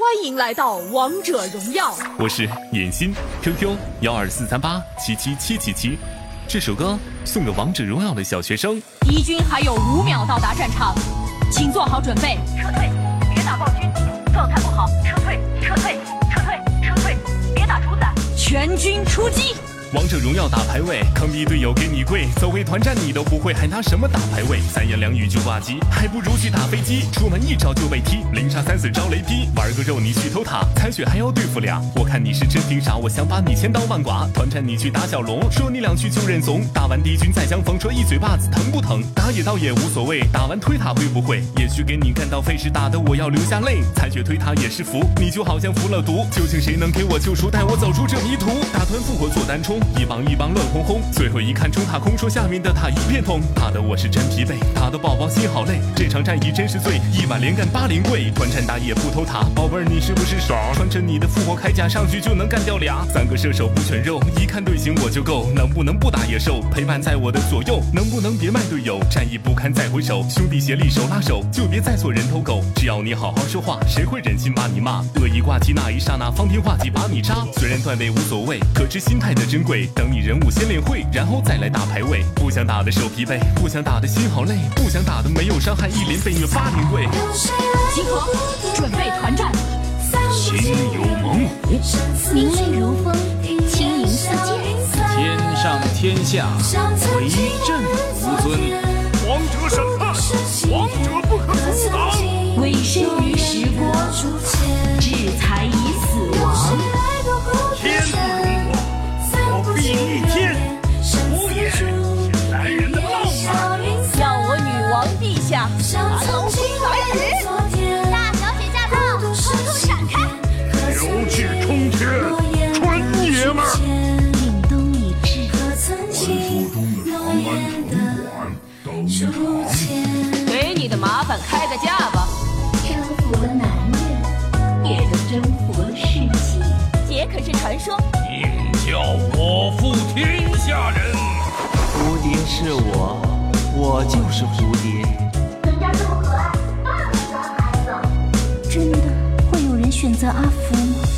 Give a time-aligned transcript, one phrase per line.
[0.00, 1.94] 欢迎来到王者荣耀。
[2.18, 5.98] 我是眼心，QQ 幺二四三八七七七七七。
[6.48, 8.80] 这首歌送给王者荣耀的小学生。
[9.02, 10.94] 敌军还有五秒到达战场，
[11.52, 12.38] 请做好准备。
[12.56, 12.90] 撤退，
[13.34, 13.92] 别打暴君，
[14.32, 15.98] 状态不好，撤退，撤退，
[16.32, 17.16] 撤退，撤退，
[17.54, 18.10] 别打主宰。
[18.34, 19.54] 全军出击。
[19.92, 24.60] 王者荣耀打排位，坑逼队友给你跪，走回团战你都不会，还拿什么打排位？
[24.72, 27.06] 三言两语就挂机，还不如去打飞机。
[27.10, 31.82] 出门一招就被踢，零杀三死招雷劈，玩个肉你去偷塔，残血还要对付俩。
[31.96, 34.28] 我看你是真挺傻，我想把你千刀万剐。
[34.32, 36.62] 团战你去打小龙，说你两句就认怂。
[36.72, 39.02] 打完敌军再相逢，说一嘴巴子疼不疼？
[39.12, 41.42] 打野倒也无所谓，打完推塔会不会？
[41.58, 43.82] 也许给你干到废时，打得我要流下泪。
[43.96, 46.24] 残血推塔也是服，你就好像服了毒。
[46.30, 48.46] 究竟谁能给我救赎，带我走出这迷途？
[48.72, 49.79] 打团复活做单冲。
[49.96, 60.72] 一帮一帮乱哄哄，最后一看中塔空，说下面的塔一片通，打的我是真疲惫，打的宝宝心好累，这场战役真是醉，一晚连干八连跪，团战打野不偷塔，宝贝儿你是不是傻？
[60.74, 66.60] 穿着你的复活铠甲上去就能干掉俩，三个射手不全肉，一看队形我就够，能不能不打野兽？
[66.72, 68.98] 陪伴在我的左右，能不能别卖队友？
[69.10, 72.62] 战役不堪再回首，兄弟协力手拉手，就别再做人头狗。
[72.76, 75.04] 只要你好好说话，谁会忍心把你骂？
[75.20, 77.46] 恶意挂机那一刹那，方天画戟把你扎。
[77.56, 79.69] 虽然段位无所谓，可知心态的珍贵。
[79.94, 82.24] 等你人物先练会，然后再来打排位。
[82.34, 87.06] 不想打的手疲惫，不想打的心好累，不想打的没有伤害，一连被虐八连跪。
[87.94, 88.28] 集合，
[88.74, 89.52] 准备团战。
[90.32, 91.70] 心有猛虎，
[92.34, 93.14] 名利如风，
[93.68, 94.98] 轻盈似箭。
[95.16, 96.48] 天上天下，
[97.16, 97.28] 唯
[97.64, 97.80] 朕
[98.20, 98.58] 独尊。
[99.28, 100.02] 王者审判，
[100.70, 100.94] 王者
[101.28, 101.96] 不可阻挡。
[102.60, 103.88] 委身于时光，
[104.98, 105.66] 志才
[130.46, 132.26] 给你的麻烦开个价吧。
[132.82, 134.00] 征服了男人，
[134.84, 136.60] 也就征服了世界。
[137.08, 137.96] 姐可是传说，
[138.30, 138.40] 应
[138.86, 139.00] 叫
[139.36, 141.14] 我负天下人。
[141.94, 143.20] 蝴蝶是我，
[143.74, 145.02] 我就是蝴蝶。
[145.64, 146.38] 人家这么可爱，
[146.84, 147.88] 当然喜欢孩子。
[148.70, 148.98] 真的
[149.50, 151.09] 会有人选择阿福吗？